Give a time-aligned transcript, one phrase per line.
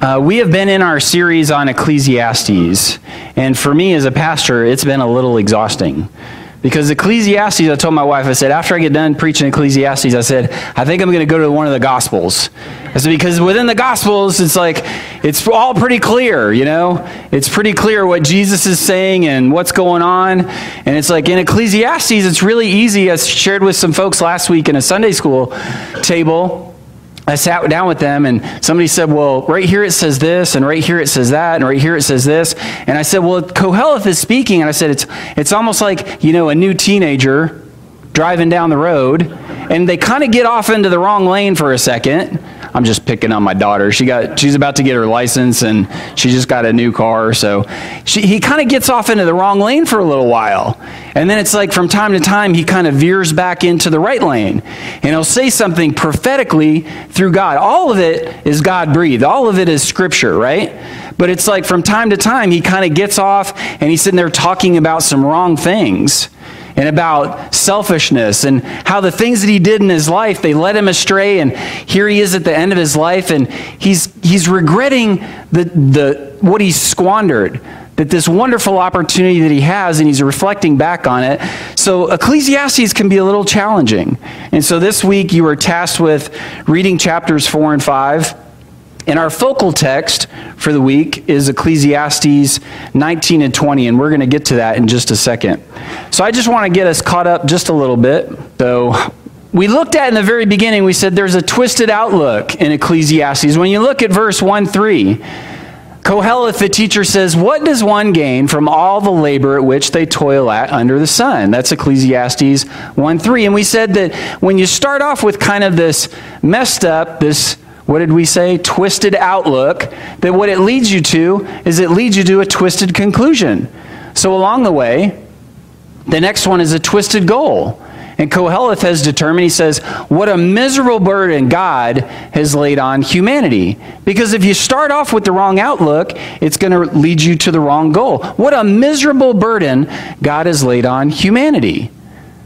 [0.00, 3.00] Uh, we have been in our series on Ecclesiastes,
[3.34, 6.08] and for me as a pastor, it's been a little exhausting.
[6.62, 10.20] Because Ecclesiastes, I told my wife, I said, after I get done preaching Ecclesiastes, I
[10.20, 12.50] said, I think I'm going to go to one of the Gospels.
[12.94, 14.82] I said, because within the Gospels, it's like,
[15.24, 17.04] it's all pretty clear, you know?
[17.32, 20.48] It's pretty clear what Jesus is saying and what's going on.
[20.48, 23.10] And it's like in Ecclesiastes, it's really easy.
[23.10, 25.52] I shared with some folks last week in a Sunday school
[26.02, 26.67] table
[27.28, 30.66] I sat down with them and somebody said, Well, right here it says this, and
[30.66, 32.54] right here it says that, and right here it says this.
[32.54, 34.62] And I said, Well, Koheleth is speaking.
[34.62, 37.66] And I said, It's, it's almost like, you know, a new teenager
[38.14, 41.74] driving down the road, and they kind of get off into the wrong lane for
[41.74, 42.37] a second.
[42.78, 43.90] I'm just picking on my daughter.
[43.90, 47.34] She got she's about to get her license and she just got a new car,
[47.34, 47.64] so
[48.04, 50.80] she, he kind of gets off into the wrong lane for a little while.
[51.16, 53.98] And then it's like from time to time he kind of veers back into the
[53.98, 54.60] right lane.
[54.60, 57.56] And he'll say something prophetically through God.
[57.56, 59.24] All of it is God breathed.
[59.24, 60.72] All of it is scripture, right?
[61.18, 64.16] But it's like from time to time he kind of gets off and he's sitting
[64.16, 66.28] there talking about some wrong things
[66.78, 70.76] and about selfishness and how the things that he did in his life they led
[70.76, 74.48] him astray and here he is at the end of his life and he's he's
[74.48, 75.16] regretting
[75.50, 77.60] the the what he's squandered
[77.96, 81.40] that this wonderful opportunity that he has and he's reflecting back on it.
[81.76, 84.18] So ecclesiastes can be a little challenging.
[84.52, 86.32] And so this week you were tasked with
[86.68, 88.47] reading chapters 4 and 5
[89.08, 92.60] and our focal text for the week is Ecclesiastes
[92.94, 95.62] 19 and 20, and we're going to get to that in just a second.
[96.10, 98.30] So I just want to get us caught up just a little bit.
[98.58, 98.94] So
[99.52, 103.56] we looked at in the very beginning, we said there's a twisted outlook in Ecclesiastes.
[103.56, 105.14] When you look at verse 1 3,
[106.02, 110.06] Koheleth, the teacher, says, What does one gain from all the labor at which they
[110.06, 111.50] toil at under the sun?
[111.50, 113.44] That's Ecclesiastes 1 3.
[113.46, 116.08] And we said that when you start off with kind of this
[116.42, 117.56] messed up, this
[117.88, 118.58] what did we say?
[118.58, 119.90] Twisted outlook.
[120.20, 123.66] That what it leads you to is it leads you to a twisted conclusion.
[124.12, 125.24] So along the way,
[126.06, 127.82] the next one is a twisted goal.
[128.18, 132.00] And Koheleth has determined, he says, what a miserable burden God
[132.34, 133.78] has laid on humanity.
[134.04, 136.12] Because if you start off with the wrong outlook,
[136.42, 138.22] it's going to lead you to the wrong goal.
[138.22, 141.90] What a miserable burden God has laid on humanity.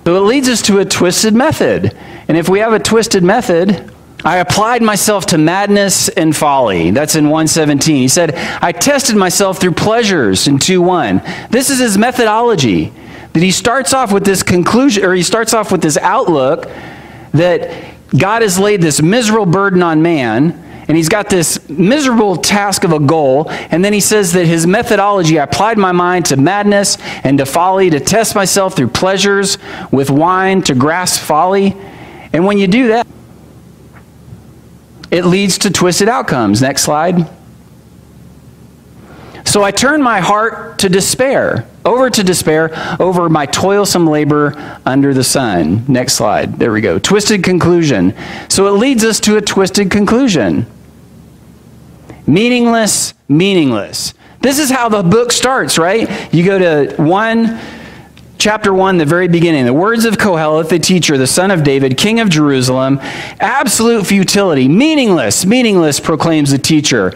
[0.04, 1.96] So it leads us to a twisted method.
[2.28, 3.91] And if we have a twisted method,
[4.24, 6.90] I applied myself to madness and folly.
[6.92, 7.96] That's in 117.
[7.96, 11.50] He said, I tested myself through pleasures in 2.1.
[11.50, 12.92] This is his methodology.
[13.32, 16.70] That he starts off with this conclusion, or he starts off with this outlook
[17.32, 20.52] that God has laid this miserable burden on man,
[20.86, 23.48] and he's got this miserable task of a goal.
[23.48, 27.46] And then he says that his methodology, I applied my mind to madness and to
[27.46, 29.56] folly, to test myself through pleasures
[29.90, 31.74] with wine, to grasp folly.
[32.34, 33.06] And when you do that,
[35.12, 36.62] it leads to twisted outcomes.
[36.62, 37.28] Next slide.
[39.44, 44.54] So I turn my heart to despair, over to despair, over my toilsome labor
[44.86, 45.84] under the sun.
[45.86, 46.58] Next slide.
[46.58, 46.98] There we go.
[46.98, 48.14] Twisted conclusion.
[48.48, 50.66] So it leads us to a twisted conclusion.
[52.26, 54.14] Meaningless, meaningless.
[54.40, 56.32] This is how the book starts, right?
[56.32, 57.60] You go to 1
[58.42, 59.64] chapter 1, the very beginning.
[59.64, 62.98] The words of Koheleth, the teacher, the son of David, king of Jerusalem.
[63.38, 64.66] Absolute futility.
[64.66, 65.46] Meaningless.
[65.46, 67.12] Meaningless, proclaims the teacher.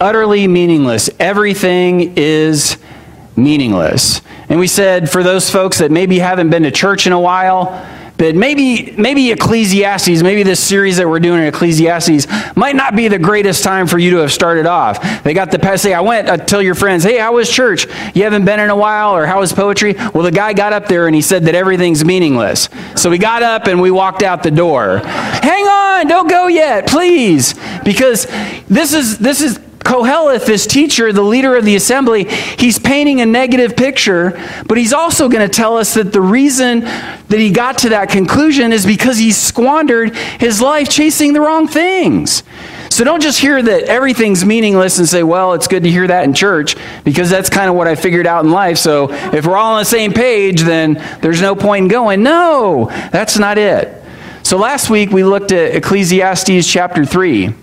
[0.00, 1.10] Utterly meaningless.
[1.20, 2.78] Everything is
[3.36, 4.22] meaningless.
[4.48, 7.86] And we said, for those folks that maybe haven't been to church in a while,
[8.16, 12.26] that maybe maybe Ecclesiastes, maybe this series that we're doing in Ecclesiastes
[12.56, 15.24] might not be the greatest time for you to have started off.
[15.24, 17.86] They got the past say, I went, uh, tell your friends, hey, how was church?
[18.14, 19.94] You haven't been in a while, or how was poetry?
[19.94, 22.68] Well, the guy got up there and he said that everything's meaningless.
[22.94, 24.98] So we got up and we walked out the door.
[24.98, 27.54] Hang on, don't go yet, please.
[27.84, 28.26] Because
[28.68, 33.26] this is this is Koheleth, this teacher, the leader of the assembly, he's painting a
[33.26, 34.30] negative picture,
[34.66, 38.08] but he's also going to tell us that the reason that he got to that
[38.08, 42.42] conclusion is because he squandered his life chasing the wrong things.
[42.90, 46.24] So don't just hear that everything's meaningless and say, well, it's good to hear that
[46.24, 48.78] in church, because that's kind of what I figured out in life.
[48.78, 52.22] So if we're all on the same page, then there's no point in going.
[52.22, 54.02] No, that's not it.
[54.44, 57.54] So last week we looked at Ecclesiastes chapter 3.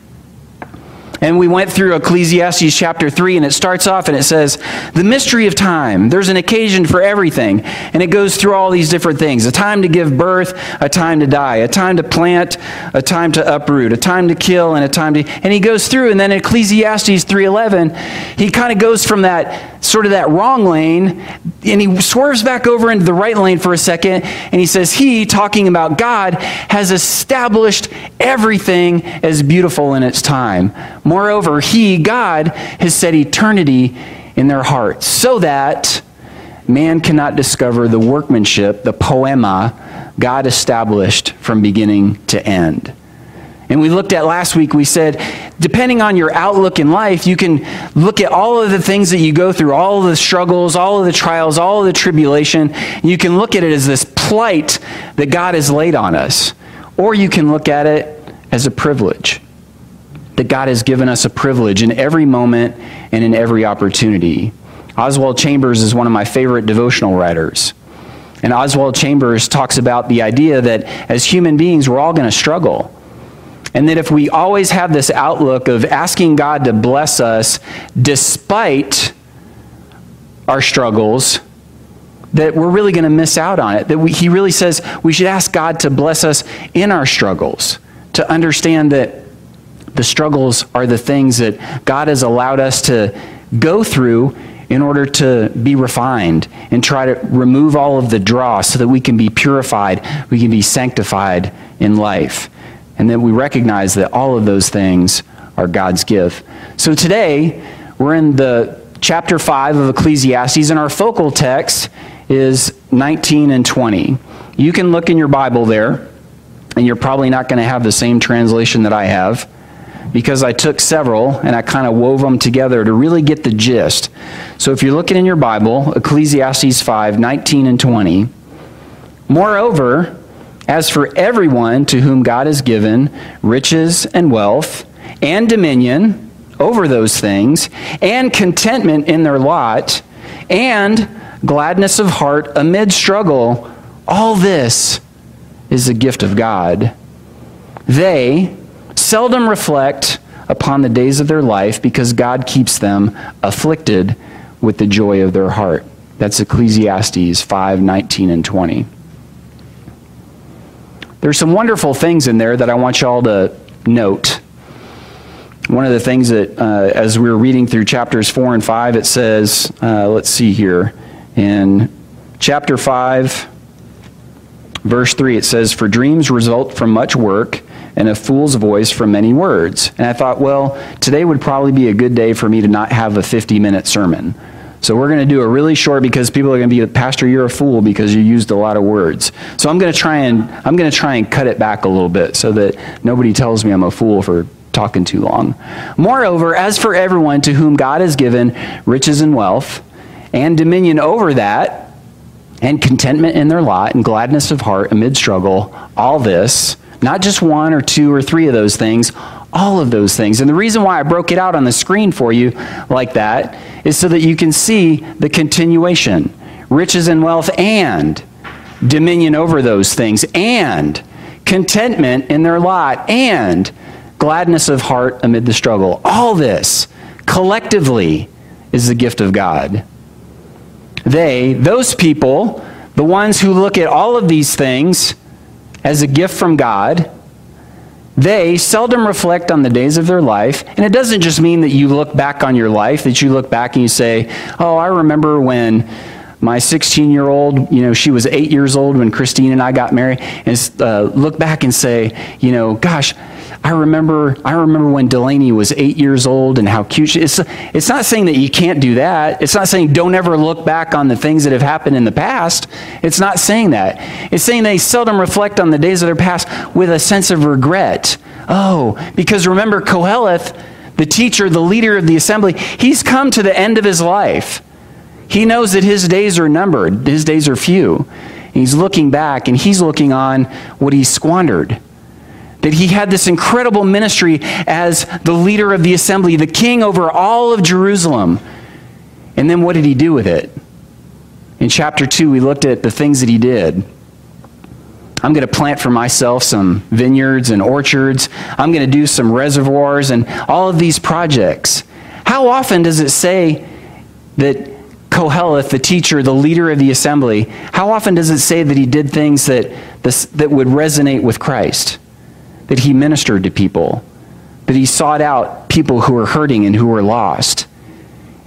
[1.22, 4.58] And we went through Ecclesiastes chapter 3, and it starts off and it says,
[4.96, 6.10] The mystery of time.
[6.10, 7.62] There's an occasion for everything.
[7.62, 11.20] And it goes through all these different things a time to give birth, a time
[11.20, 12.58] to die, a time to plant,
[12.96, 15.24] a time to uproot, a time to kill, and a time to.
[15.24, 17.96] And he goes through, and then Ecclesiastes 3.11,
[18.40, 21.22] he kind of goes from that sort of that wrong lane,
[21.64, 24.94] and he swerves back over into the right lane for a second, and he says,
[24.94, 27.90] He, talking about God, has established
[28.20, 30.74] everything as beautiful in its time
[31.12, 33.98] Moreover, He, God, has set eternity
[34.38, 36.02] in their hearts, so that
[36.70, 42.94] man cannot discover the workmanship, the poema, God established from beginning to end.
[43.68, 45.22] And we looked at last week, we said,
[45.60, 49.18] depending on your outlook in life, you can look at all of the things that
[49.18, 52.74] you go through, all of the struggles, all of the trials, all of the tribulation.
[53.04, 54.80] You can look at it as this plight
[55.18, 56.54] that God has laid on us.
[56.96, 59.42] Or you can look at it as a privilege.
[60.42, 62.76] That God has given us a privilege in every moment
[63.12, 64.52] and in every opportunity.
[64.98, 67.76] Oswald Chambers is one of my favorite devotional writers.
[68.42, 72.36] And Oswald Chambers talks about the idea that as human beings, we're all going to
[72.36, 72.92] struggle.
[73.76, 77.60] And that if we always have this outlook of asking God to bless us
[78.02, 79.14] despite
[80.48, 81.40] our struggles,
[82.34, 83.90] that we're really going to miss out on it.
[83.90, 86.44] That we, he really says we should ask God to bless us
[86.74, 87.78] in our struggles,
[88.14, 89.21] to understand that
[90.02, 93.16] the struggles are the things that God has allowed us to
[93.60, 94.36] go through
[94.68, 98.88] in order to be refined and try to remove all of the dross so that
[98.88, 102.50] we can be purified, we can be sanctified in life
[102.98, 105.22] and that we recognize that all of those things
[105.56, 106.44] are God's gift.
[106.78, 107.64] So today,
[108.00, 111.90] we're in the chapter 5 of Ecclesiastes, and our focal text
[112.28, 114.18] is 19 and 20.
[114.58, 116.10] You can look in your Bible there,
[116.76, 119.48] and you're probably not going to have the same translation that I have
[120.12, 123.52] because I took several and I kind of wove them together to really get the
[123.52, 124.10] gist.
[124.58, 128.28] So if you're looking in your Bible, Ecclesiastes 5 19 and 20.
[129.28, 130.18] Moreover,
[130.68, 133.10] as for everyone to whom God has given
[133.42, 134.86] riches and wealth
[135.22, 137.70] and dominion over those things,
[138.02, 140.02] and contentment in their lot,
[140.50, 141.10] and
[141.44, 143.72] gladness of heart amid struggle,
[144.08, 145.02] all this
[145.70, 146.94] is a gift of God.
[147.88, 148.56] They
[149.02, 154.16] seldom reflect upon the days of their life because God keeps them afflicted
[154.60, 155.86] with the joy of their heart.
[156.18, 158.86] That's Ecclesiastes 5 19 and 20.
[161.22, 163.56] There's some wonderful things in there that I want y'all to
[163.86, 164.40] note.
[165.68, 168.96] One of the things that, uh, as we were reading through chapters 4 and 5,
[168.96, 170.94] it says, uh, let's see here,
[171.36, 171.92] in
[172.40, 173.48] chapter 5,
[174.84, 177.62] verse 3, it says, For dreams result from much work,
[177.96, 179.92] and a fool's voice from many words.
[179.98, 182.92] And I thought, well, today would probably be a good day for me to not
[182.92, 184.36] have a 50 minute sermon.
[184.82, 187.28] So we're going to do a really short because people are going to be, Pastor,
[187.28, 189.32] you're a fool because you used a lot of words.
[189.58, 191.88] So I'm going to try and I'm going to try and cut it back a
[191.88, 195.54] little bit so that nobody tells me I'm a fool for talking too long.
[195.98, 199.84] Moreover, as for everyone to whom God has given riches and wealth
[200.34, 201.92] and dominion over that,
[202.62, 207.42] and contentment in their lot and gladness of heart amid struggle, all this, not just
[207.42, 209.12] one or two or three of those things,
[209.54, 210.40] all of those things.
[210.40, 212.52] And the reason why I broke it out on the screen for you
[212.90, 216.34] like that is so that you can see the continuation
[216.70, 218.24] riches and wealth and
[218.88, 221.04] dominion over those things and
[221.46, 223.72] contentment in their lot and
[224.18, 226.02] gladness of heart amid the struggle.
[226.06, 226.88] All this
[227.26, 228.30] collectively
[228.72, 229.84] is the gift of God.
[231.04, 232.66] They, those people,
[232.96, 235.16] the ones who look at all of these things
[235.84, 237.10] as a gift from God,
[238.18, 240.64] they seldom reflect on the days of their life.
[240.68, 243.50] And it doesn't just mean that you look back on your life, that you look
[243.50, 245.90] back and you say, Oh, I remember when
[246.42, 249.72] my 16 year old, you know, she was eight years old when Christine and I
[249.72, 253.14] got married, and uh, look back and say, you know, gosh,
[253.64, 257.40] I remember, I remember when Delaney was eight years old and how cute she is.
[257.74, 259.42] It's, not saying that you can't do that.
[259.42, 262.12] It's not saying don't ever look back on the things that have happened in the
[262.12, 262.68] past.
[263.04, 263.98] It's not saying that.
[264.34, 267.46] It's saying they seldom reflect on the days of their past with a sense of
[267.46, 268.18] regret.
[268.50, 270.60] Oh, because remember, Koheleth,
[270.98, 274.64] the teacher, the leader of the assembly, he's come to the end of his life.
[275.28, 278.08] He knows that his days are numbered, his days are few.
[278.54, 280.46] He's looking back and he's looking on
[280.80, 281.80] what he squandered
[282.62, 287.10] that he had this incredible ministry as the leader of the assembly, the king over
[287.10, 288.40] all of Jerusalem.
[289.36, 290.52] And then what did he do with it?
[291.60, 293.84] In chapter 2, we looked at the things that he did.
[295.24, 298.30] I'm going to plant for myself some vineyards and orchards.
[298.58, 301.84] I'm going to do some reservoirs and all of these projects.
[302.26, 303.68] How often does it say
[304.38, 304.58] that
[305.12, 308.86] Koheleth, the teacher, the leader of the assembly, how often does it say that he
[308.86, 309.70] did things that,
[310.02, 312.00] that would resonate with Christ?
[312.72, 314.02] That he ministered to people,
[314.66, 317.68] that he sought out people who were hurting and who were lost,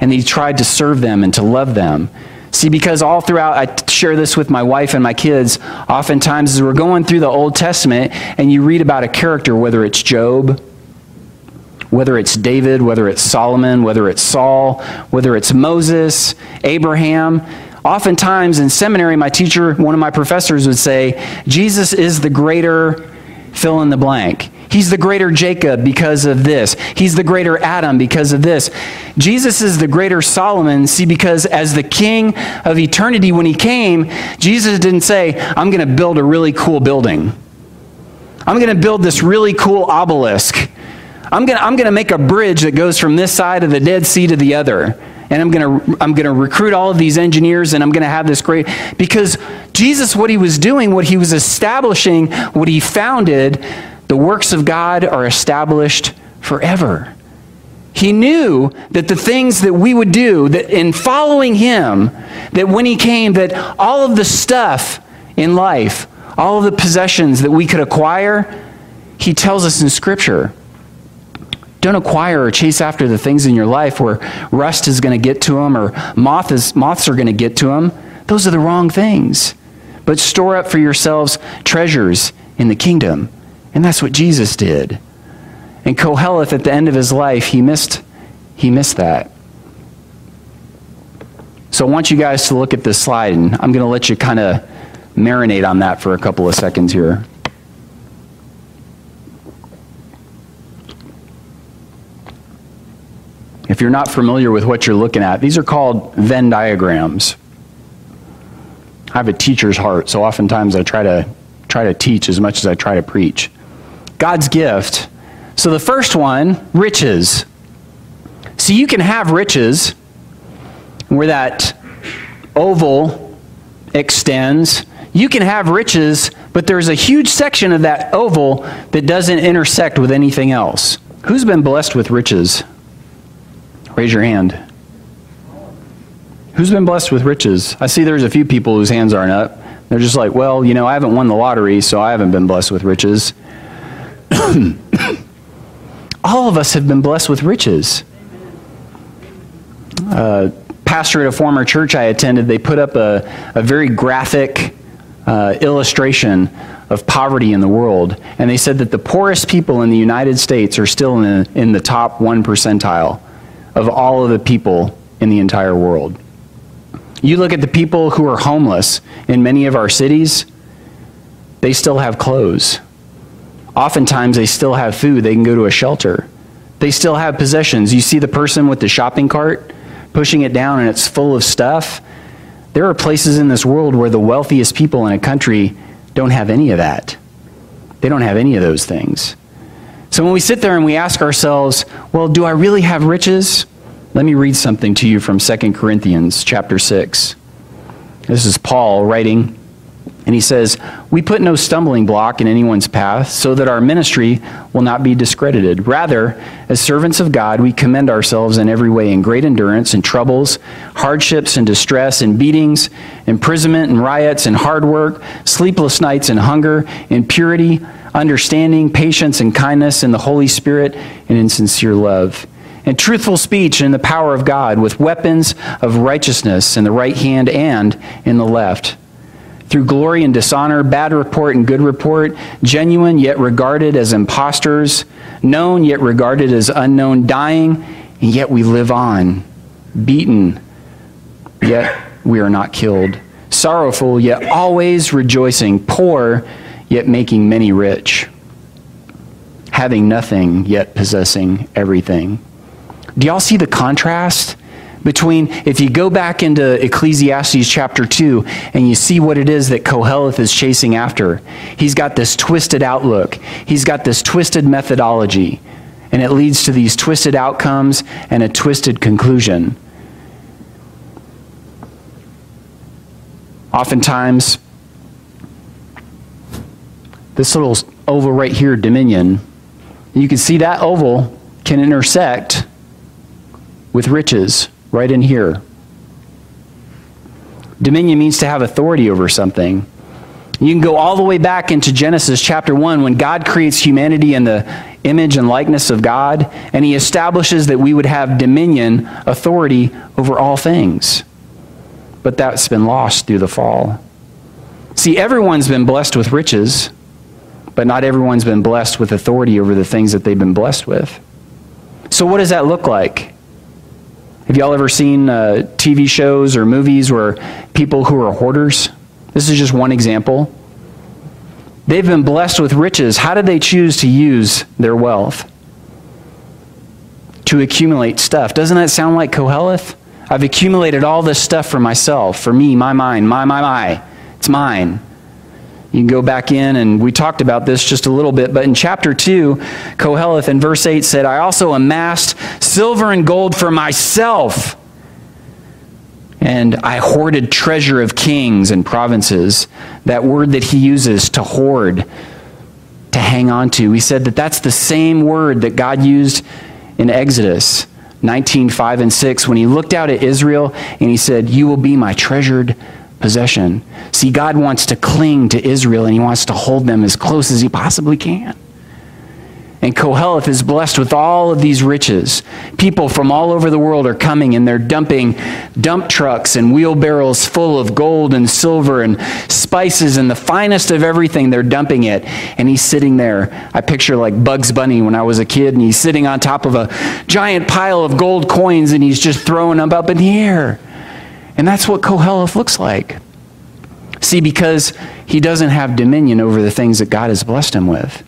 [0.00, 2.09] and he tried to serve them and to love them.
[2.50, 5.59] See, because all throughout, I share this with my wife and my kids,
[5.90, 9.85] oftentimes as we're going through the Old Testament and you read about a character, whether
[9.85, 10.59] it's Job,
[11.90, 17.43] whether it's David, whether it's Solomon, whether it's Saul, whether it's Moses, Abraham.
[17.85, 23.11] Oftentimes in seminary, my teacher, one of my professors would say, Jesus is the greater
[23.55, 24.51] fill in the blank.
[24.71, 26.75] He's the greater Jacob because of this.
[26.97, 28.71] He's the greater Adam because of this.
[29.17, 34.11] Jesus is the greater Solomon, see, because as the king of eternity, when he came,
[34.39, 37.33] Jesus didn't say, I'm going to build a really cool building.
[38.47, 40.69] I'm going to build this really cool obelisk.
[41.31, 43.71] I'm going to, I'm going to make a bridge that goes from this side of
[43.71, 45.01] the Dead Sea to the other.
[45.31, 48.03] And I'm going to, I'm going to recruit all of these engineers and I'm going
[48.03, 48.69] to have this great.
[48.99, 49.39] Because
[49.75, 53.62] Jesus, what he was doing, what he was establishing, what he founded,
[54.09, 57.14] the works of God are established forever.
[57.93, 62.11] He knew that the things that we would do, that in following him,
[62.52, 65.00] that when he came, that all of the stuff
[65.37, 66.07] in life,
[66.38, 68.62] all of the possessions that we could acquire,
[69.19, 70.52] he tells us in Scripture.
[71.81, 74.19] Don't acquire or chase after the things in your life where
[74.50, 77.57] rust is going to get to them or moth is, moths are going to get
[77.59, 77.93] to them.
[78.26, 79.54] Those are the wrong things.
[80.05, 83.31] But store up for yourselves treasures in the kingdom.
[83.75, 84.99] And that's what Jesus did.
[85.85, 88.03] And Koheleth, at the end of his life, he missed,
[88.57, 89.31] he missed that.
[91.71, 94.09] So I want you guys to look at this slide, and I'm going to let
[94.09, 94.63] you kind of
[95.17, 97.25] marinate on that for a couple of seconds here.
[103.69, 107.35] If you're not familiar with what you're looking at, these are called Venn diagrams.
[109.14, 111.28] I have a teacher's heart, so oftentimes I try to
[111.68, 113.50] try to teach as much as I try to preach.
[114.18, 115.09] God's gift.
[115.56, 117.47] So the first one, riches.
[118.59, 119.90] So you can have riches
[121.09, 121.76] where that
[122.54, 123.38] oval
[123.94, 129.38] extends you can have riches, but there's a huge section of that oval that doesn't
[129.38, 130.99] intersect with anything else.
[131.26, 132.64] Who's been blessed with riches?
[133.94, 134.73] Raise your hand.
[136.55, 137.77] Who's been blessed with riches?
[137.81, 139.59] I see there's a few people whose hands aren't up.
[139.89, 142.47] They're just like, well, you know, I haven't won the lottery, so I haven't been
[142.47, 143.35] blessed with riches.
[146.25, 148.05] All of us have been blessed with riches.
[150.07, 150.51] Uh,
[150.85, 154.77] pastor at a former church I attended, they put up a, a very graphic
[155.27, 156.49] uh, illustration
[156.89, 158.17] of poverty in the world.
[158.39, 161.73] And they said that the poorest people in the United States are still in in
[161.73, 163.21] the top one percentile
[163.75, 166.17] of all of the people in the entire world.
[167.25, 170.47] You look at the people who are homeless in many of our cities,
[171.61, 172.78] they still have clothes.
[173.75, 175.25] Oftentimes, they still have food.
[175.25, 176.28] They can go to a shelter.
[176.78, 177.93] They still have possessions.
[177.93, 179.73] You see the person with the shopping cart
[180.12, 182.00] pushing it down and it's full of stuff
[182.75, 185.76] there are places in this world where the wealthiest people in a country
[186.12, 187.16] don't have any of that.
[188.00, 189.37] They don't have any of those things.
[190.11, 193.66] So when we sit there and we ask ourselves, well, do I really have riches?
[194.14, 197.35] Let me read something to you from 2 Corinthians chapter 6.
[198.28, 199.59] This is Paul writing
[200.25, 200.78] and he says,
[201.11, 204.40] We put no stumbling block in anyone's path so that our ministry
[204.73, 205.88] will not be discredited.
[205.88, 210.04] Rather, as servants of God, we commend ourselves in every way in great endurance and
[210.04, 210.61] troubles,
[210.94, 212.90] hardships and distress and beatings,
[213.26, 219.52] imprisonment and riots and hard work, sleepless nights and hunger, in purity, understanding, patience and
[219.52, 222.47] kindness, in the Holy Spirit, and in sincere love.
[222.87, 227.17] And truthful speech in the power of God, with weapons of righteousness in the right
[227.17, 228.97] hand and in the left.
[229.69, 235.07] Through glory and dishonor, bad report and good report, genuine yet regarded as impostors,
[235.43, 237.83] known yet regarded as unknown, dying,
[238.21, 239.43] and yet we live on,
[240.05, 240.61] beaten,
[241.62, 246.47] yet we are not killed, sorrowful, yet always rejoicing, poor,
[246.88, 248.29] yet making many rich,
[249.71, 252.38] having nothing, yet possessing everything.
[253.16, 254.56] Do y'all see the contrast?
[255.04, 259.68] between, if you go back into Ecclesiastes chapter 2 and you see what it is
[259.68, 261.37] that Koheleth is chasing after,
[261.76, 263.35] he's got this twisted outlook,
[263.66, 265.61] he's got this twisted methodology,
[266.11, 269.76] and it leads to these twisted outcomes and a twisted conclusion.
[273.73, 274.59] Oftentimes,
[277.35, 277.76] this little
[278.09, 279.40] oval right here, dominion,
[280.14, 282.63] you can see that oval can intersect
[283.95, 285.63] with riches right in here.
[287.81, 289.87] Dominion means to have authority over something.
[290.61, 294.35] You can go all the way back into Genesis chapter 1 when God creates humanity
[294.35, 299.07] in the image and likeness of God, and he establishes that we would have dominion,
[299.27, 301.25] authority over all things.
[302.23, 304.03] But that's been lost through the fall.
[304.95, 306.91] See, everyone's been blessed with riches,
[307.75, 311.21] but not everyone's been blessed with authority over the things that they've been blessed with.
[312.11, 313.34] So, what does that look like?
[314.47, 317.35] Have y'all ever seen uh, TV shows or movies where
[317.73, 318.91] people who are hoarders?
[319.33, 320.53] This is just one example.
[321.87, 323.19] They've been blessed with riches.
[323.19, 325.51] How did they choose to use their wealth?
[327.47, 328.55] To accumulate stuff.
[328.55, 329.97] Doesn't that sound like Koheleth?
[330.29, 334.03] I've accumulated all this stuff for myself, for me, my mind, my, my, my.
[334.37, 335.01] It's mine.
[335.95, 338.65] You can go back in, and we talked about this just a little bit, but
[338.65, 339.55] in chapter 2,
[339.97, 344.75] Koheleth in verse 8 said, I also amassed silver and gold for myself,
[346.41, 349.69] and I hoarded treasure of kings and provinces.
[350.05, 352.05] That word that he uses to hoard,
[353.13, 353.93] to hang on to.
[353.93, 356.45] He said that that's the same word that God used
[356.99, 357.87] in Exodus
[358.21, 361.77] 19, 5 and 6 when he looked out at Israel and he said, You will
[361.77, 362.75] be my treasured
[363.25, 363.83] possession.
[364.12, 367.50] See, God wants to cling to Israel and he wants to hold them as close
[367.50, 368.54] as he possibly can.
[369.81, 372.43] And Koheleth is blessed with all of these riches.
[372.76, 375.38] People from all over the world are coming and they're dumping
[375.81, 379.19] dump trucks and wheelbarrows full of gold and silver and
[379.50, 381.49] spices and the finest of everything.
[381.49, 382.25] They're dumping it.
[382.59, 383.71] And he's sitting there.
[383.73, 386.66] I picture like Bugs Bunny when I was a kid and he's sitting on top
[386.66, 386.95] of a
[387.26, 390.78] giant pile of gold coins and he's just throwing them up in the air.
[391.57, 393.19] And that's what Koheleth looks like.
[394.21, 394.93] See, because
[395.27, 398.23] he doesn't have dominion over the things that God has blessed him with.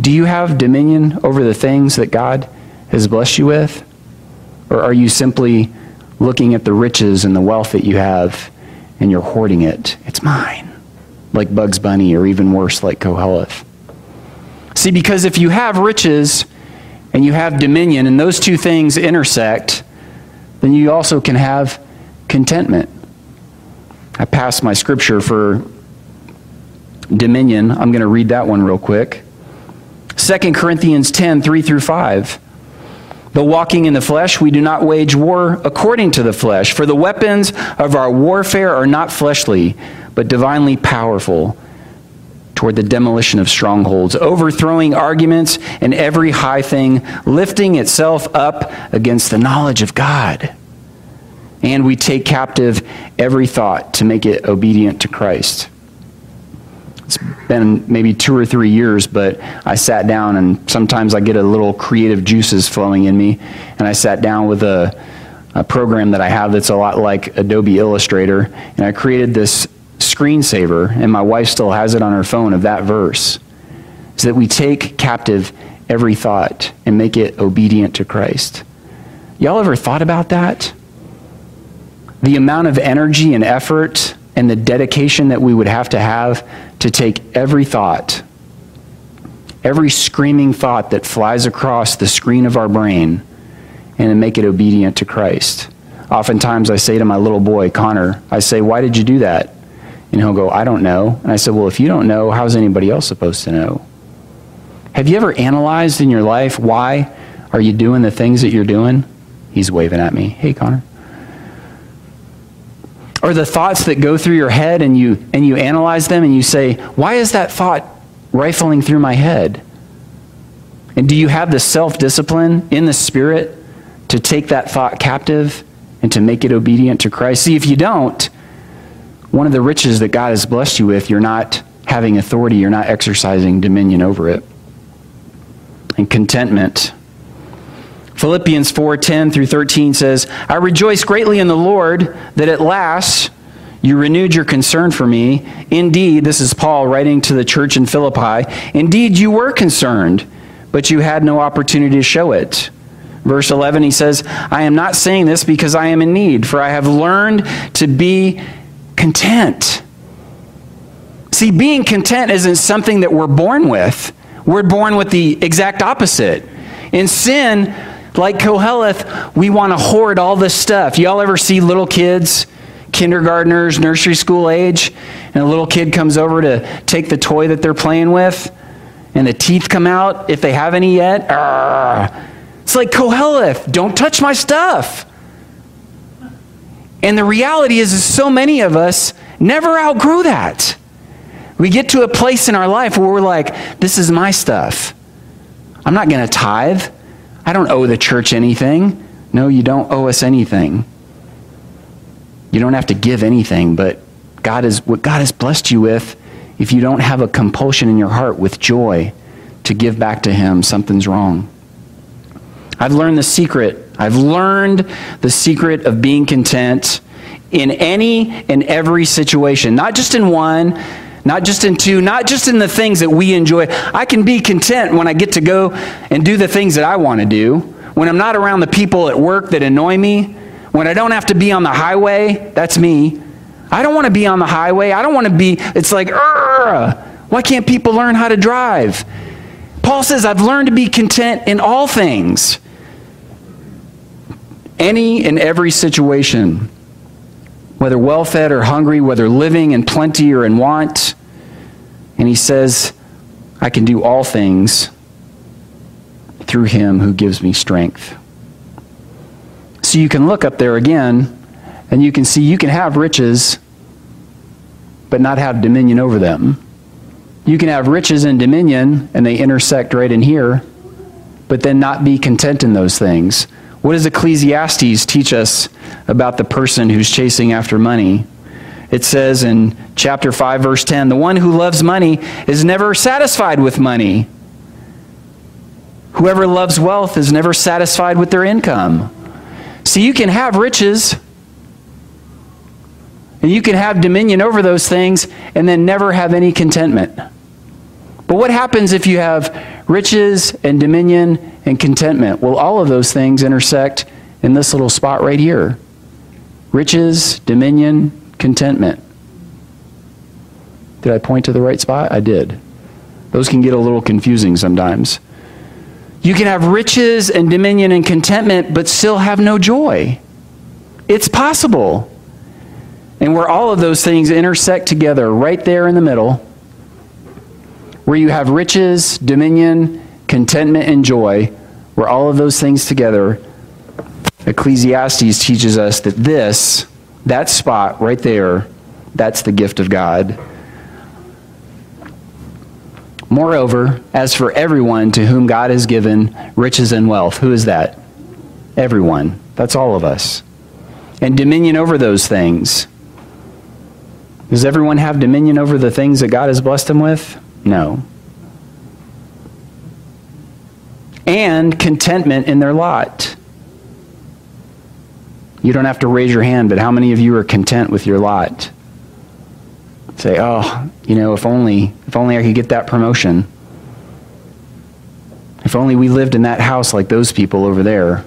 [0.00, 2.48] Do you have dominion over the things that God
[2.88, 3.84] has blessed you with?
[4.70, 5.70] Or are you simply
[6.18, 8.50] looking at the riches and the wealth that you have
[9.00, 9.96] and you're hoarding it?
[10.06, 10.72] It's mine.
[11.32, 13.64] Like Bugs Bunny, or even worse, like Koheleth.
[14.74, 16.46] See, because if you have riches
[17.12, 19.82] and you have dominion, and those two things intersect,
[20.60, 21.81] then you also can have
[22.32, 22.88] contentment.
[24.18, 25.62] I passed my scripture for
[27.14, 27.70] dominion.
[27.70, 29.22] I'm going to read that one real quick.
[30.16, 32.38] 2 Corinthians 10 3 through 5.
[33.34, 36.86] Though walking in the flesh, we do not wage war according to the flesh, for
[36.86, 39.76] the weapons of our warfare are not fleshly,
[40.14, 41.56] but divinely powerful
[42.54, 49.30] toward the demolition of strongholds, overthrowing arguments and every high thing, lifting itself up against
[49.30, 50.54] the knowledge of God.
[51.62, 52.86] And we take captive
[53.18, 55.68] every thought to make it obedient to Christ
[57.14, 61.36] it's been maybe two or three years, but I sat down and sometimes I get
[61.36, 63.38] a little creative juices flowing in me.
[63.78, 64.98] And I sat down with a,
[65.54, 68.50] a program that I have that's a lot like Adobe Illustrator.
[68.76, 69.66] And I created this
[69.98, 73.38] screensaver, and my wife still has it on her phone of that verse.
[74.16, 75.52] So that we take captive
[75.88, 78.64] every thought and make it obedient to Christ.
[79.38, 80.72] Y'all ever thought about that?
[82.22, 86.48] The amount of energy and effort and the dedication that we would have to have
[86.78, 88.22] to take every thought,
[89.62, 93.22] every screaming thought that flies across the screen of our brain,
[93.98, 95.68] and make it obedient to Christ.
[96.10, 99.54] Oftentimes I say to my little boy, Connor, I say, Why did you do that?
[100.10, 101.20] And he'll go, I don't know.
[101.22, 103.86] And I said, Well, if you don't know, how's anybody else supposed to know?
[104.94, 107.14] Have you ever analyzed in your life why
[107.52, 109.04] are you doing the things that you're doing?
[109.52, 110.28] He's waving at me.
[110.28, 110.82] Hey, Connor
[113.22, 116.34] or the thoughts that go through your head and you and you analyze them and
[116.34, 117.86] you say why is that thought
[118.32, 119.62] rifling through my head?
[120.96, 123.56] And do you have the self-discipline in the spirit
[124.08, 125.64] to take that thought captive
[126.02, 127.44] and to make it obedient to christ?
[127.44, 128.28] See if you don't
[129.30, 132.70] one of the riches that god has blessed you with you're not having authority you're
[132.70, 134.44] not exercising dominion over it.
[135.96, 136.92] And contentment
[138.14, 143.30] Philippians 4:10 through 13 says, "I rejoice greatly in the Lord that at last
[143.80, 145.42] you renewed your concern for me.
[145.70, 150.24] Indeed, this is Paul writing to the church in Philippi, indeed you were concerned,
[150.70, 152.70] but you had no opportunity to show it."
[153.24, 156.60] Verse 11 he says, "I am not saying this because I am in need, for
[156.60, 157.44] I have learned
[157.74, 158.40] to be
[158.96, 159.82] content."
[161.30, 164.12] See, being content isn't something that we're born with.
[164.44, 166.48] We're born with the exact opposite.
[166.92, 167.72] In sin,
[168.16, 170.98] like Koheleth, we want to hoard all this stuff.
[170.98, 172.46] Y'all ever see little kids,
[172.92, 174.92] kindergartners, nursery school age,
[175.34, 178.54] and a little kid comes over to take the toy that they're playing with,
[179.14, 181.28] and the teeth come out, if they have any yet?
[181.28, 182.28] Arrgh.
[182.62, 185.06] It's like Koheleth, don't touch my stuff.
[187.02, 190.76] And the reality is, is so many of us never outgrow that.
[191.58, 194.94] We get to a place in our life where we're like, this is my stuff.
[195.84, 196.82] I'm not going to tithe.
[197.44, 199.08] I don't owe the church anything.
[199.32, 200.84] No, you don't owe us anything.
[202.50, 203.98] You don't have to give anything, but
[204.42, 206.16] God is what God has blessed you with.
[206.58, 209.12] If you don't have a compulsion in your heart with joy
[209.64, 211.48] to give back to Him, something's wrong.
[212.78, 213.88] I've learned the secret.
[213.98, 214.80] I've learned
[215.20, 217.00] the secret of being content
[217.50, 220.72] in any and every situation, not just in one,
[221.24, 223.66] not just in two, not just in the things that we enjoy.
[223.68, 226.96] I can be content when I get to go and do the things that I
[226.96, 227.60] want to do,
[227.94, 230.34] when I'm not around the people at work that annoy me,
[230.72, 232.50] when I don't have to be on the highway.
[232.54, 233.20] That's me.
[233.70, 234.92] I don't want to be on the highway.
[234.92, 239.04] I don't want to be, it's like, why can't people learn how to drive?
[239.82, 242.58] Paul says, I've learned to be content in all things,
[244.78, 246.68] any and every situation
[247.82, 251.16] whether well fed or hungry, whether living in plenty or in want.
[252.16, 252.92] And he says,
[253.60, 254.88] I can do all things
[256.42, 258.16] through him who gives me strength.
[259.82, 261.36] So you can look up there again
[261.90, 263.58] and you can see you can have riches
[265.10, 266.64] but not have dominion over them.
[267.44, 270.62] You can have riches and dominion and they intersect right in here,
[271.48, 273.48] but then not be content in those things.
[273.80, 275.68] What does Ecclesiastes teach us
[276.08, 278.26] about the person who's chasing after money?
[278.92, 283.58] It says in chapter 5, verse 10 the one who loves money is never satisfied
[283.58, 284.28] with money.
[286.12, 289.10] Whoever loves wealth is never satisfied with their income.
[289.84, 291.16] So you can have riches
[293.40, 297.16] and you can have dominion over those things and then never have any contentment.
[297.16, 302.40] But what happens if you have riches and dominion and contentment?
[302.40, 304.04] Well, all of those things intersect
[304.42, 305.78] in this little spot right here
[306.72, 309.00] riches, dominion, contentment.
[311.02, 312.10] Did I point to the right spot?
[312.10, 312.58] I did.
[313.30, 315.20] Those can get a little confusing sometimes.
[316.22, 320.20] You can have riches and dominion and contentment, but still have no joy.
[321.08, 322.08] It's possible.
[323.20, 326.34] And where all of those things intersect together, right there in the middle,
[328.04, 331.46] where you have riches, dominion, contentment, and joy,
[331.94, 333.42] where all of those things together,
[334.46, 336.86] Ecclesiastes teaches us that this,
[337.26, 338.66] that spot right there,
[339.14, 340.38] that's the gift of God.
[343.30, 347.98] Moreover, as for everyone to whom God has given riches and wealth, who is that?
[348.76, 349.40] Everyone.
[349.54, 350.42] That's all of us.
[351.20, 352.86] And dominion over those things.
[354.50, 357.40] Does everyone have dominion over the things that God has blessed them with?
[357.64, 358.02] No.
[361.26, 363.36] And contentment in their lot.
[365.62, 368.06] You don't have to raise your hand, but how many of you are content with
[368.06, 368.70] your lot?
[370.16, 373.46] Say, oh, you know, if only, if only I could get that promotion.
[375.64, 378.24] If only we lived in that house like those people over there.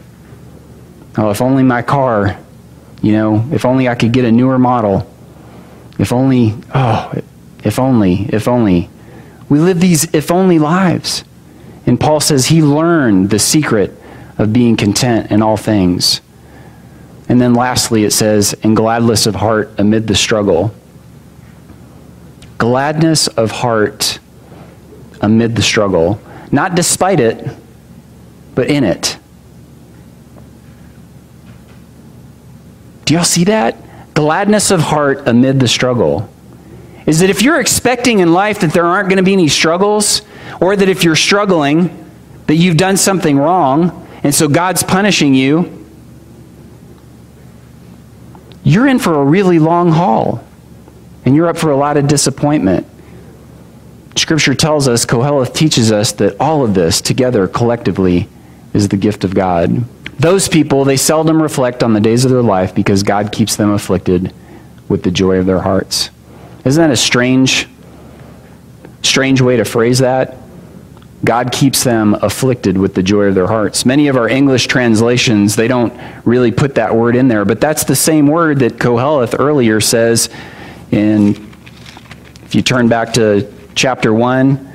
[1.18, 2.38] Oh, if only my car,
[3.02, 5.12] you know, if only I could get a newer model.
[6.00, 7.14] If only, oh,
[7.64, 8.90] if only, if only.
[9.50, 11.24] We live these if only lives.
[11.86, 13.94] And Paul says he learned the secret
[14.38, 16.22] of being content in all things.
[17.28, 20.74] And then lastly, it says, in gladness of heart amid the struggle.
[22.58, 24.20] Gladness of heart
[25.22, 26.22] amid the struggle.
[26.52, 27.48] Not despite it,
[28.54, 29.18] but in it.
[33.06, 33.78] Do y'all see that?
[34.14, 36.30] Gladness of heart amid the struggle
[37.06, 40.22] is that if you're expecting in life that there aren't going to be any struggles,
[40.60, 42.06] or that if you're struggling,
[42.48, 45.85] that you've done something wrong, and so God's punishing you,
[48.66, 50.44] you're in for a really long haul,
[51.24, 52.86] and you're up for a lot of disappointment.
[54.18, 58.28] Scripture tells us, Koheleth teaches us that all of this together collectively
[58.74, 59.86] is the gift of God.
[60.20, 63.70] Those people, they seldom reflect on the days of their life because God keeps them
[63.70, 64.34] afflicted
[64.90, 66.10] with the joy of their hearts.
[66.64, 67.68] Isn't that a strange,
[69.04, 70.38] strange way to phrase that?
[71.26, 73.86] God keeps them afflicted with the joy of their hearts.
[73.86, 77.84] Many of our English translations, they don't really put that word in there, but that's
[77.84, 80.30] the same word that Koheleth earlier says
[80.92, 81.32] in,
[82.44, 84.74] if you turn back to chapter 1,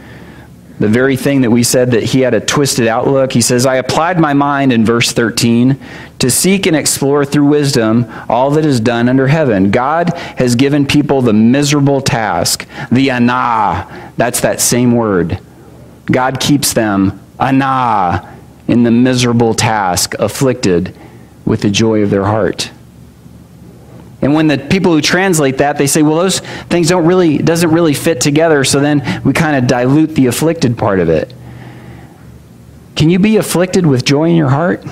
[0.81, 3.33] the very thing that we said that he had a twisted outlook.
[3.33, 5.79] He says, I applied my mind in verse 13
[6.21, 9.71] to seek and explore through wisdom all that is done under heaven.
[9.71, 14.13] God has given people the miserable task, the ana.
[14.17, 15.39] That's that same word.
[16.11, 18.37] God keeps them ana
[18.69, 20.97] in the miserable task, afflicted
[21.45, 22.71] with the joy of their heart.
[24.23, 27.71] And when the people who translate that, they say, well, those things don't really, doesn't
[27.71, 31.33] really fit together, so then we kind of dilute the afflicted part of it.
[32.97, 34.85] Can you be afflicted with joy in your heart?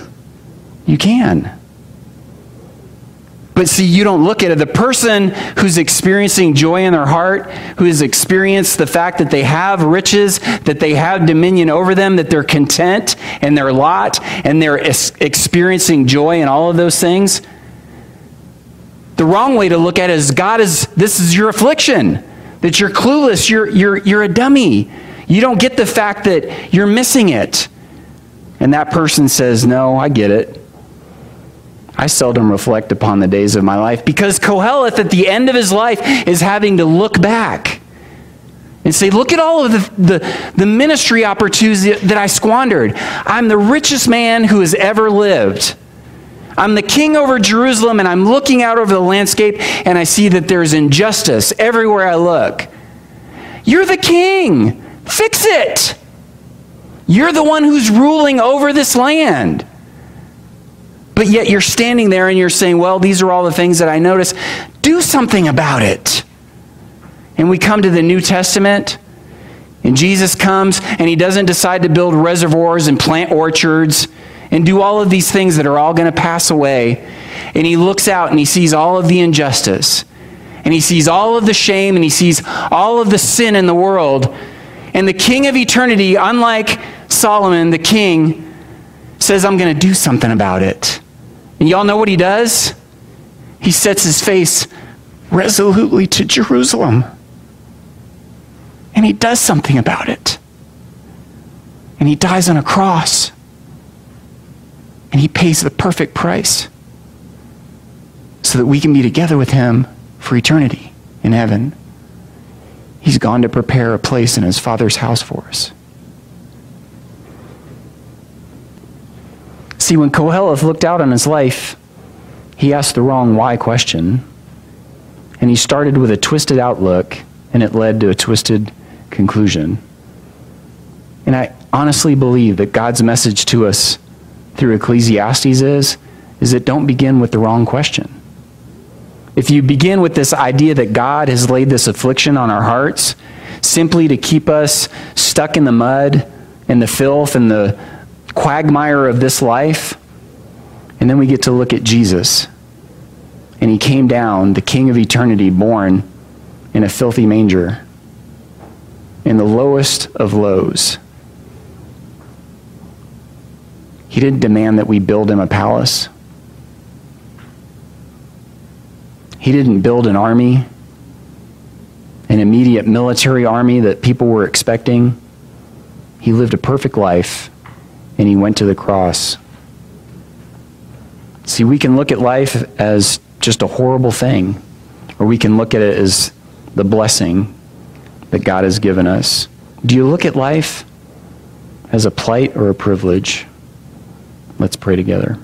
[0.87, 1.58] You can.
[3.59, 4.59] But see, you don't look at it.
[4.59, 9.42] The person who's experiencing joy in their heart, who has experienced the fact that they
[9.42, 14.62] have riches, that they have dominion over them, that they're content in their lot, and
[14.62, 17.42] they're experiencing joy in all of those things.
[19.16, 22.23] The wrong way to look at it is God is, this is your affliction,
[22.61, 24.88] that you're clueless, you're, you're, you're a dummy.
[25.27, 27.66] You don't get the fact that you're missing it.
[28.61, 30.68] And that person says, No, I get it.
[31.99, 35.57] I seldom reflect upon the days of my life because Koheleth at the end of
[35.57, 37.81] his life is having to look back
[38.85, 42.93] and say, Look at all of the, the, the, ministry opportunities that I squandered.
[42.95, 45.75] I'm the richest man who has ever lived.
[46.57, 49.57] I'm the king over Jerusalem, and I'm looking out over the landscape,
[49.87, 52.67] and I see that there's injustice everywhere I look.
[53.65, 54.83] You're the king.
[55.05, 55.99] Fix it.
[57.07, 59.67] You're the one who's ruling over this land.
[61.19, 63.89] But yet you're standing there and you're saying, well, these are all the things that
[63.89, 64.35] I notice.
[64.83, 66.23] Do something about it.
[67.37, 68.99] And we come to the New Testament,
[69.83, 74.07] and Jesus comes and he doesn't decide to build reservoirs and plant orchards
[74.53, 77.05] and do all of these things that are all going to pass away.
[77.53, 80.05] And he looks out and he sees all of the injustice.
[80.65, 83.67] And he sees all of the shame and he sees all of the sin in
[83.67, 84.33] the world.
[84.95, 86.79] And the king of eternity, unlike
[87.09, 88.55] Solomon, the king,
[89.19, 91.01] says, I'm going to do something about it.
[91.59, 92.75] And y'all know what he does?
[93.61, 94.66] He sets his face
[95.31, 97.05] resolutely to Jerusalem.
[98.94, 100.38] And he does something about it.
[101.99, 103.33] And he dies on a cross.
[105.11, 106.68] And he pays the perfect price
[108.42, 109.87] so that we can be together with him
[110.18, 110.92] for eternity
[111.23, 111.75] in heaven.
[113.01, 115.73] He's gone to prepare a place in his Father's house for us.
[119.88, 121.74] See, when Koheleth looked out on his life,
[122.59, 124.22] he asked the wrong why question.
[125.40, 127.16] And he started with a twisted outlook,
[127.55, 128.70] and it led to a twisted
[129.09, 129.79] conclusion.
[131.24, 133.98] And I honestly believe that God's message to us
[134.57, 135.96] through Ecclesiastes is,
[136.38, 138.12] is that don't begin with the wrong question.
[139.37, 143.16] If you begin with this idea that God has laid this affliction on our hearts
[143.62, 146.31] simply to keep us stuck in the mud
[146.68, 147.98] and the filth and the
[148.38, 149.96] quagmire of this life.
[151.01, 152.46] And then we get to look at Jesus.
[153.61, 156.09] And he came down, the King of eternity, born
[156.72, 157.85] in a filthy manger,
[159.24, 160.98] in the lowest of lows.
[164.09, 166.09] He didn't demand that we build him a palace.
[169.40, 170.64] He didn't build an army,
[172.29, 175.20] an immediate military army that people were expecting.
[176.20, 177.51] He lived a perfect life
[178.19, 179.37] and he went to the cross.
[181.47, 184.61] See, we can look at life as just a horrible thing,
[185.19, 186.33] or we can look at it as
[186.75, 187.55] the blessing
[188.31, 189.49] that God has given us.
[189.87, 190.85] Do you look at life
[191.91, 193.47] as a plight or a privilege?
[194.59, 195.39] Let's pray together.